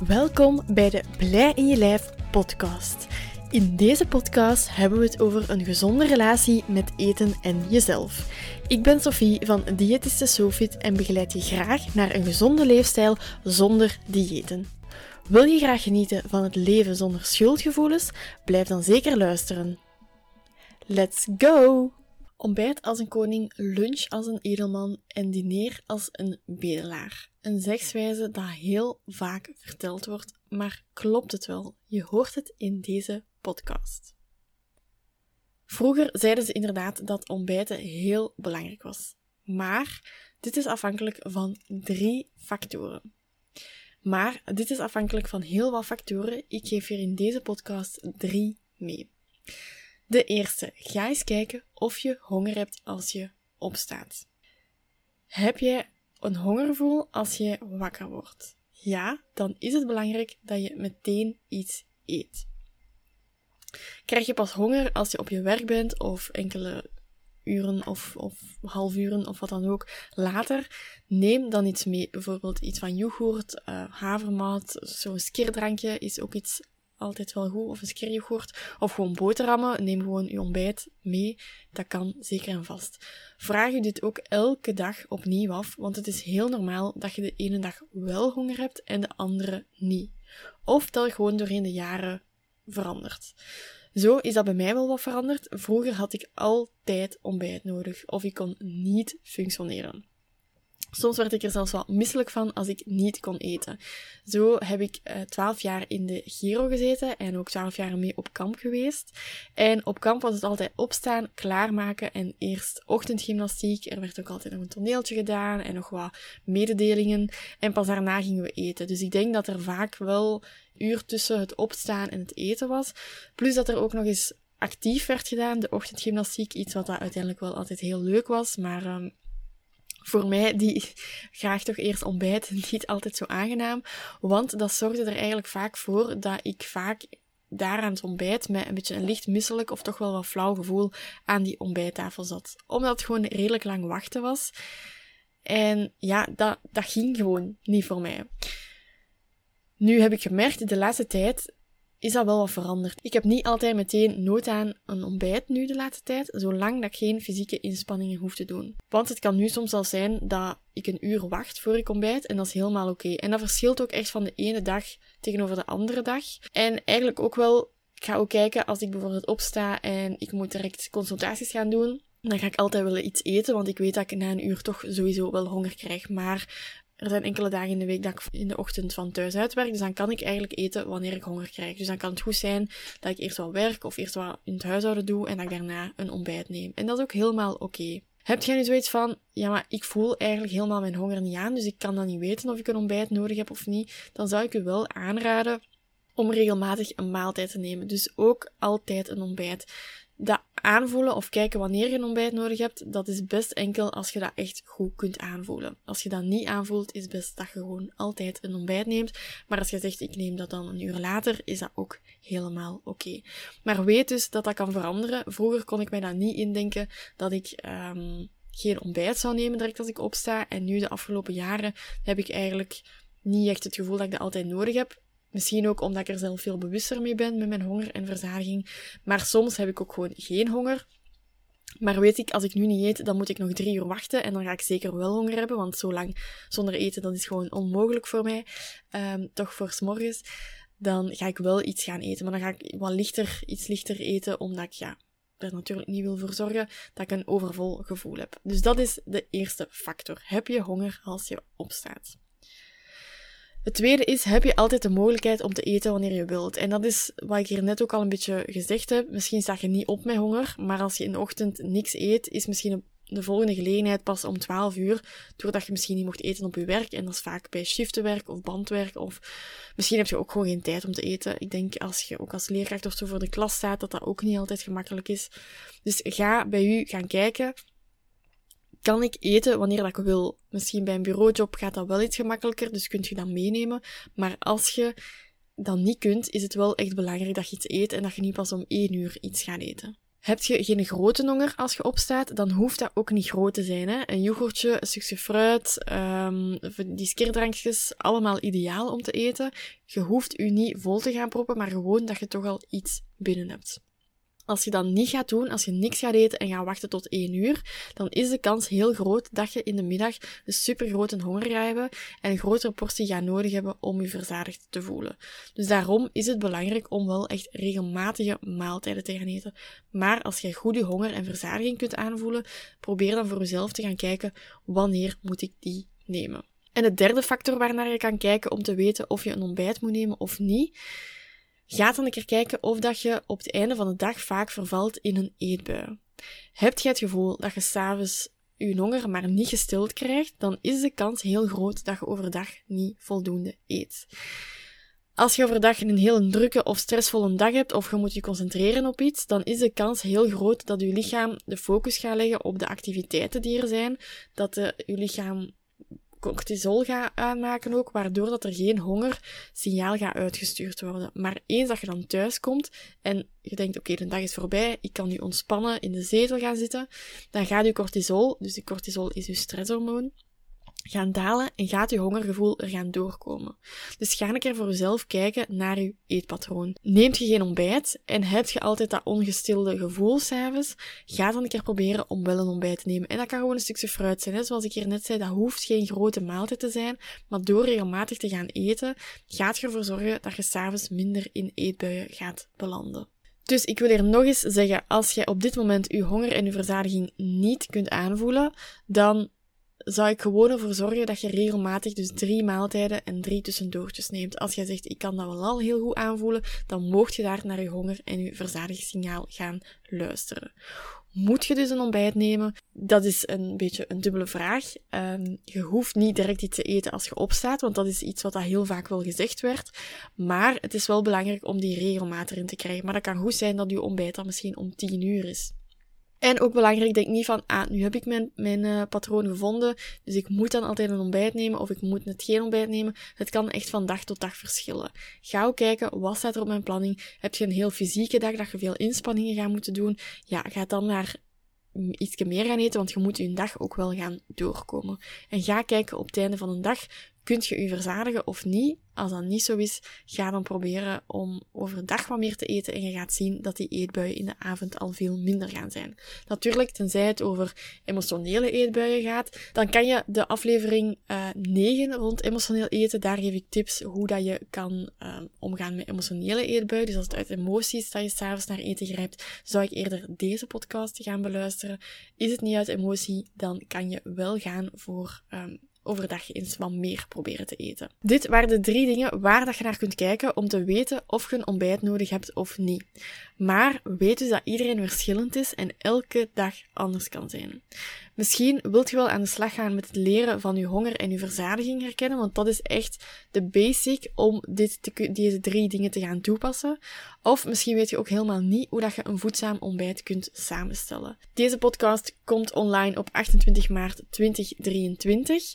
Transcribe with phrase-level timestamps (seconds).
[0.00, 3.06] Welkom bij de Blij in je lijf podcast.
[3.50, 8.28] In deze podcast hebben we het over een gezonde relatie met eten en jezelf.
[8.66, 13.98] Ik ben Sophie van Diëtiste Sofit en begeleid je graag naar een gezonde leefstijl zonder
[14.06, 14.66] diëten.
[15.28, 18.10] Wil je graag genieten van het leven zonder schuldgevoelens?
[18.44, 19.78] Blijf dan zeker luisteren.
[20.86, 21.90] Let's go!
[22.36, 27.30] Ontbijt als een koning, lunch als een edelman en diner als een bedelaar.
[27.40, 31.76] Een zegswijze dat heel vaak verteld wordt, maar klopt het wel?
[31.86, 34.14] Je hoort het in deze podcast.
[35.66, 39.14] Vroeger zeiden ze inderdaad dat ontbijten heel belangrijk was.
[39.42, 43.14] Maar dit is afhankelijk van drie factoren.
[44.00, 46.44] Maar dit is afhankelijk van heel wat factoren.
[46.48, 49.10] Ik geef hier in deze podcast drie mee.
[50.06, 54.26] De eerste, ga eens kijken of je honger hebt als je opstaat.
[55.26, 55.84] Heb je
[56.20, 58.56] een hongergevoel als je wakker wordt?
[58.70, 62.46] Ja, dan is het belangrijk dat je meteen iets eet.
[64.04, 66.90] Krijg je pas honger als je op je werk bent of enkele
[67.44, 70.66] uren of, of half uren of wat dan ook later,
[71.06, 72.08] neem dan iets mee.
[72.10, 76.60] Bijvoorbeeld iets van yoghurt, uh, havermout, zo'n skirdrankje is ook iets
[76.96, 79.84] altijd wel goed, of een skieryoghurt, of gewoon boterhammen.
[79.84, 81.38] Neem gewoon je ontbijt mee.
[81.72, 83.06] Dat kan zeker en vast.
[83.36, 87.22] Vraag je dit ook elke dag opnieuw af, want het is heel normaal dat je
[87.22, 90.10] de ene dag wel honger hebt en de andere niet.
[90.64, 92.22] Of dat gewoon doorheen de jaren
[92.66, 93.34] verandert.
[93.94, 95.46] Zo is dat bij mij wel wat veranderd.
[95.50, 100.04] Vroeger had ik altijd ontbijt nodig, of ik kon niet functioneren.
[100.96, 103.78] Soms werd ik er zelfs wat misselijk van als ik niet kon eten.
[104.24, 108.16] Zo heb ik eh, twaalf jaar in de Giro gezeten en ook twaalf jaar mee
[108.16, 109.18] op kamp geweest.
[109.54, 113.90] En op kamp was het altijd opstaan, klaarmaken en eerst ochtendgymnastiek.
[113.90, 117.32] Er werd ook altijd nog een toneeltje gedaan en nog wat mededelingen.
[117.58, 118.86] En pas daarna gingen we eten.
[118.86, 120.42] Dus ik denk dat er vaak wel
[120.76, 122.92] uur tussen het opstaan en het eten was.
[123.34, 126.54] Plus dat er ook nog eens actief werd gedaan, de ochtendgymnastiek.
[126.54, 128.86] Iets wat dat uiteindelijk wel altijd heel leuk was, maar...
[128.86, 129.14] Um,
[130.02, 130.92] voor mij, die
[131.30, 133.82] graag toch eerst ontbijt, niet altijd zo aangenaam.
[134.20, 137.06] Want dat zorgde er eigenlijk vaak voor dat ik vaak
[137.48, 140.54] daar aan het ontbijt met een beetje een licht misselijk of toch wel wat flauw
[140.54, 140.92] gevoel
[141.24, 142.56] aan die ontbijttafel zat.
[142.66, 144.52] Omdat het gewoon redelijk lang wachten was.
[145.42, 148.24] En ja, dat, dat ging gewoon niet voor mij.
[149.76, 151.54] Nu heb ik gemerkt de laatste tijd
[152.04, 152.98] is dat wel wat veranderd.
[153.02, 156.90] Ik heb niet altijd meteen nood aan een ontbijt nu de laatste tijd, zolang dat
[156.90, 158.76] ik geen fysieke inspanningen hoef te doen.
[158.88, 162.26] Want het kan nu soms al zijn dat ik een uur wacht voor ik ontbijt
[162.26, 163.14] en dat is helemaal oké.
[163.14, 164.84] En dat verschilt ook echt van de ene dag
[165.20, 166.24] tegenover de andere dag.
[166.52, 170.52] En eigenlijk ook wel, ik ga ook kijken als ik bijvoorbeeld opsta en ik moet
[170.52, 172.02] direct consultaties gaan doen.
[172.20, 174.62] Dan ga ik altijd willen iets eten, want ik weet dat ik na een uur
[174.62, 176.08] toch sowieso wel honger krijg.
[176.08, 179.36] Maar er zijn enkele dagen in de week dat ik in de ochtend van thuis
[179.36, 181.76] uitwerk, dus dan kan ik eigenlijk eten wanneer ik honger krijg.
[181.76, 184.52] Dus dan kan het goed zijn dat ik eerst wat werk of eerst wat in
[184.52, 186.72] het huishouden doe en dat ik daarna een ontbijt neem.
[186.74, 188.00] En dat is ook helemaal oké.
[188.22, 191.54] Heb jij nu zoiets van, ja, maar ik voel eigenlijk helemaal mijn honger niet aan,
[191.54, 194.28] dus ik kan dan niet weten of ik een ontbijt nodig heb of niet, dan
[194.28, 195.62] zou ik u wel aanraden
[196.14, 197.86] om regelmatig een maaltijd te nemen.
[197.86, 199.72] Dus ook altijd een ontbijt
[200.16, 204.10] dat aanvoelen of kijken wanneer je een ontbijt nodig hebt, dat is best enkel als
[204.10, 205.76] je dat echt goed kunt aanvoelen.
[205.84, 209.18] Als je dat niet aanvoelt, is best dat je gewoon altijd een ontbijt neemt.
[209.46, 212.80] Maar als je zegt, ik neem dat dan een uur later, is dat ook helemaal
[212.84, 213.20] oké.
[213.62, 215.22] Maar weet dus dat dat kan veranderen.
[215.26, 219.78] Vroeger kon ik mij dat niet indenken dat ik um, geen ontbijt zou nemen direct
[219.78, 220.48] als ik opsta.
[220.48, 222.82] En nu, de afgelopen jaren, heb ik eigenlijk
[223.22, 225.02] niet echt het gevoel dat ik dat altijd nodig heb.
[225.34, 228.70] Misschien ook omdat ik er zelf veel bewuster mee ben met mijn honger en verzadiging.
[229.04, 230.86] Maar soms heb ik ook gewoon geen honger.
[231.78, 234.24] Maar weet ik, als ik nu niet eet, dan moet ik nog drie uur wachten.
[234.24, 236.16] En dan ga ik zeker wel honger hebben, want zo lang
[236.48, 238.46] zonder eten, dat is gewoon onmogelijk voor mij.
[238.90, 240.22] Um, toch voor s'morgens.
[240.76, 242.24] Dan ga ik wel iets gaan eten.
[242.24, 244.98] Maar dan ga ik wat lichter, iets lichter eten, omdat ik, ja,
[245.36, 248.40] er natuurlijk niet wil voor zorgen dat ik een overvol gevoel heb.
[248.42, 250.22] Dus dat is de eerste factor.
[250.24, 252.22] Heb je honger als je opstaat?
[253.64, 256.56] Het tweede is, heb je altijd de mogelijkheid om te eten wanneer je wilt.
[256.56, 259.10] En dat is wat ik hier net ook al een beetje gezegd heb.
[259.10, 262.28] Misschien sta je niet op met honger, maar als je in de ochtend niks eet,
[262.28, 265.04] is misschien de volgende gelegenheid pas om 12 uur,
[265.36, 266.92] doordat je misschien niet mocht eten op je werk.
[266.92, 268.96] En dat is vaak bij shiftenwerk of bandwerk.
[268.96, 269.20] Of
[269.76, 271.34] misschien heb je ook gewoon geen tijd om te eten.
[271.38, 274.02] Ik denk als je ook als leerkracht of zo voor de klas staat, dat dat
[274.02, 275.28] ook niet altijd gemakkelijk is.
[275.82, 277.54] Dus ga bij u gaan kijken
[278.84, 280.38] kan ik eten wanneer dat ik wil.
[280.48, 283.80] Misschien bij een bureaujob gaat dat wel iets gemakkelijker, dus kunt je dat meenemen.
[284.14, 284.94] Maar als je
[285.54, 288.20] dat niet kunt, is het wel echt belangrijk dat je iets eet en dat je
[288.20, 289.96] niet pas om één uur iets gaat eten.
[290.20, 293.62] Heb je geen grote honger als je opstaat, dan hoeft dat ook niet groot te
[293.62, 293.88] zijn.
[293.88, 294.02] Hè?
[294.06, 299.52] Een yoghurtje, een stukje fruit, um, die skierdrankjes, allemaal ideaal om te eten.
[299.84, 303.02] Je hoeft u niet vol te gaan proppen, maar gewoon dat je toch al iets
[303.16, 303.80] binnen hebt.
[304.44, 307.08] Als je dat niet gaat doen, als je niks gaat eten en gaat wachten tot
[307.08, 311.18] 1 uur, dan is de kans heel groot dat je in de middag een supergrote
[311.22, 311.88] honger gaat hebben
[312.20, 315.16] en een grotere portie gaat nodig hebben om je verzadigd te voelen.
[315.54, 319.54] Dus daarom is het belangrijk om wel echt regelmatige maaltijden te gaan eten.
[319.90, 322.44] Maar als je goede honger en verzadiging kunt aanvoelen,
[322.80, 324.32] probeer dan voor jezelf te gaan kijken
[324.64, 326.44] wanneer moet ik die nemen.
[326.72, 329.80] En de derde factor waarnaar je kan kijken om te weten of je een ontbijt
[329.80, 330.78] moet nemen of niet,
[331.66, 334.50] Ga dan een keer kijken of dat je op het einde van de dag vaak
[334.50, 335.98] vervalt in een eetbui.
[336.52, 340.80] Heb je het gevoel dat je s'avonds je honger maar niet gestild krijgt, dan is
[340.80, 344.06] de kans heel groot dat je overdag niet voldoende eet.
[345.14, 348.86] Als je overdag een heel drukke of stressvolle dag hebt, of je moet je concentreren
[348.86, 352.44] op iets, dan is de kans heel groot dat je lichaam de focus gaat leggen
[352.44, 353.98] op de activiteiten die er zijn,
[354.34, 355.50] dat de, je lichaam
[356.24, 361.10] cortisol gaat aanmaken ook, waardoor dat er geen hongersignaal gaat uitgestuurd worden.
[361.14, 362.70] Maar eens dat je dan thuis komt
[363.02, 366.38] en je denkt, oké, de dag is voorbij, ik kan nu ontspannen, in de zetel
[366.38, 366.88] gaan zitten,
[367.30, 370.12] dan gaat je cortisol, dus de cortisol is je stresshormoon,
[370.86, 373.56] gaan dalen en gaat je hongergevoel er gaan doorkomen.
[373.98, 376.76] Dus ga een keer voor jezelf kijken naar je eetpatroon.
[376.82, 380.74] Neemt je geen ontbijt en heb je altijd dat ongestilde gevoel s'avonds,
[381.06, 383.08] ga dan een keer proberen om wel een ontbijt te nemen.
[383.08, 384.34] En dat kan gewoon een stukje fruit zijn.
[384.34, 384.44] Hè?
[384.44, 386.98] Zoals ik hier net zei, dat hoeft geen grote maaltijd te zijn,
[387.28, 388.94] maar door regelmatig te gaan eten,
[389.26, 393.08] gaat je ervoor zorgen dat je s'avonds minder in eetbuien gaat belanden.
[393.44, 396.44] Dus ik wil hier nog eens zeggen, als je op dit moment je honger en
[396.44, 398.52] je verzadiging niet kunt aanvoelen,
[398.86, 399.28] dan
[399.84, 404.38] zou ik gewoon ervoor zorgen dat je regelmatig dus drie maaltijden en drie tussendoortjes neemt.
[404.38, 407.40] Als jij zegt, ik kan dat wel al heel goed aanvoelen, dan mocht je daar
[407.44, 410.52] naar je honger en je verzadigingssignaal gaan luisteren.
[411.12, 412.54] Moet je dus een ontbijt nemen?
[412.72, 414.72] Dat is een beetje een dubbele vraag.
[414.90, 418.22] Um, je hoeft niet direct iets te eten als je opstaat, want dat is iets
[418.22, 419.78] wat dat heel vaak wel gezegd werd.
[420.14, 422.84] Maar het is wel belangrijk om die regelmatig in te krijgen.
[422.84, 425.52] Maar dat kan goed zijn dat je ontbijt dan misschien om 10 uur is.
[426.24, 429.74] En ook belangrijk, denk niet van, ah, nu heb ik mijn, mijn uh, patroon gevonden,
[430.04, 432.94] dus ik moet dan altijd een ontbijt nemen of ik moet net geen ontbijt nemen.
[433.14, 434.90] Het kan echt van dag tot dag verschillen.
[435.20, 437.16] Ga ook kijken, wat staat er op mijn planning?
[437.18, 439.98] Heb je een heel fysieke dag dat je veel inspanningen gaat moeten doen?
[440.24, 441.16] Ja, ga dan naar
[441.90, 444.98] iets meer gaan eten, want je moet je dag ook wel gaan doorkomen.
[445.28, 446.86] En ga kijken op het einde van een dag,
[447.24, 448.78] kunt je je verzadigen of niet?
[448.94, 452.82] Als dat niet zo is, ga dan proberen om overdag wat meer te eten en
[452.82, 455.94] je gaat zien dat die eetbuien in de avond al veel minder gaan zijn.
[456.26, 461.92] Natuurlijk, tenzij het over emotionele eetbuien gaat, dan kan je de aflevering uh, eh, 9
[461.94, 466.46] rond emotioneel eten, daar geef ik tips hoe dat je kan uh, omgaan met emotionele
[466.46, 466.86] eetbuien.
[466.86, 470.46] Dus als het uit emoties dat je s'avonds naar eten grijpt, zou ik eerder deze
[470.46, 471.78] podcast gaan beluisteren.
[472.16, 476.72] Is het niet uit emotie, dan kan je wel gaan voor um, overdag eens wat
[476.72, 477.90] meer proberen te eten.
[478.00, 481.30] Dit waren de drie dingen waar dat je naar kunt kijken om te weten of
[481.30, 482.84] je een ontbijt nodig hebt of niet.
[483.36, 487.62] Maar weet dus dat iedereen verschillend is en elke dag anders kan zijn.
[488.14, 491.10] Misschien wilt je wel aan de slag gaan met het leren van je honger en
[491.10, 494.78] je verzadiging herkennen, want dat is echt de basic om dit
[495.14, 496.78] deze drie dingen te gaan toepassen.
[497.22, 501.18] Of misschien weet je ook helemaal niet hoe dat je een voedzaam ontbijt kunt samenstellen.
[501.32, 505.54] Deze podcast komt online op 28 maart 2023.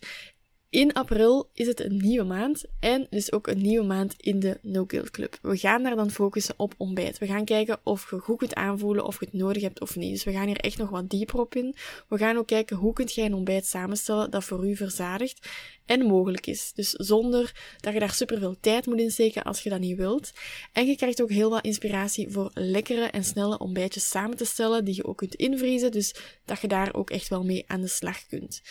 [0.70, 4.60] In april is het een nieuwe maand en dus ook een nieuwe maand in de
[4.62, 5.38] No Guilt Club.
[5.42, 7.18] We gaan daar dan focussen op ontbijt.
[7.18, 10.12] We gaan kijken of je goed kunt aanvoelen of je het nodig hebt of niet.
[10.12, 11.76] Dus we gaan hier echt nog wat dieper op in.
[12.08, 15.48] We gaan ook kijken hoe kunt jij een ontbijt samenstellen dat voor u verzadigt
[15.86, 16.72] en mogelijk is.
[16.74, 20.32] Dus zonder dat je daar superveel tijd moet insteken als je dat niet wilt.
[20.74, 24.86] En je krijgt ook heel wat inspiratie voor lekkere en snelle ontbijtjes samen te stellen
[24.86, 25.92] die je ook kunt invriezen.
[25.92, 26.16] Dus
[26.46, 28.62] dat je daar ook echt wel mee aan de slag kunt.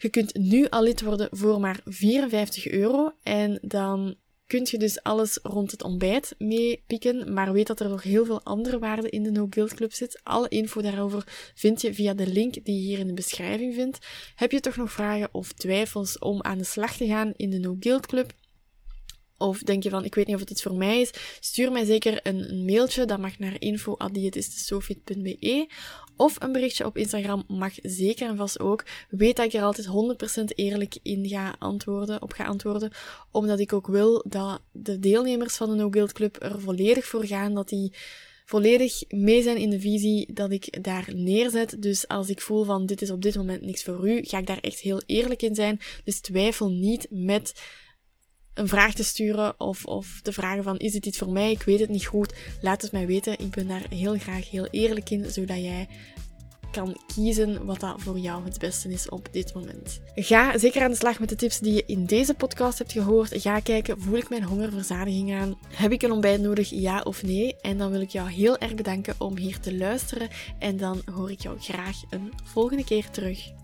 [0.00, 4.16] Je kunt nu al lid worden voor maar 54 euro en dan
[4.46, 8.42] kun je dus alles rond het ontbijt meepikken, maar weet dat er nog heel veel
[8.42, 10.20] andere waarden in de No Guilt Club zit.
[10.22, 13.98] Alle info daarover vind je via de link die je hier in de beschrijving vindt.
[14.34, 17.58] Heb je toch nog vragen of twijfels om aan de slag te gaan in de
[17.58, 18.32] No Guilt Club?
[19.40, 21.10] Of denk je van, ik weet niet of het iets voor mij is?
[21.40, 23.04] Stuur mij zeker een, een mailtje.
[23.04, 25.68] Dat mag naar info.diëtistesofit.be
[26.16, 28.84] Of een berichtje op Instagram mag zeker en vast ook.
[29.08, 29.88] Weet dat ik er altijd
[30.42, 32.90] 100% eerlijk in ga antwoorden, op ga antwoorden.
[33.30, 37.26] Omdat ik ook wil dat de deelnemers van de No Guild Club er volledig voor
[37.26, 37.54] gaan.
[37.54, 37.92] Dat die
[38.44, 41.76] volledig mee zijn in de visie dat ik daar neerzet.
[41.78, 44.46] Dus als ik voel van dit is op dit moment niks voor u, ga ik
[44.46, 45.80] daar echt heel eerlijk in zijn.
[46.04, 47.52] Dus twijfel niet met
[48.54, 51.50] een vraag te sturen of, of te vragen van is dit iets voor mij?
[51.50, 52.34] Ik weet het niet goed.
[52.60, 53.38] Laat het mij weten.
[53.38, 55.88] Ik ben daar heel graag heel eerlijk in, zodat jij
[56.70, 60.00] kan kiezen wat dat voor jou het beste is op dit moment.
[60.14, 63.40] Ga zeker aan de slag met de tips die je in deze podcast hebt gehoord.
[63.42, 65.58] Ga kijken, voel ik mijn hongerverzadiging aan?
[65.68, 67.56] Heb ik een ontbijt nodig, ja of nee?
[67.60, 70.28] En dan wil ik jou heel erg bedanken om hier te luisteren.
[70.58, 73.59] En dan hoor ik jou graag een volgende keer terug.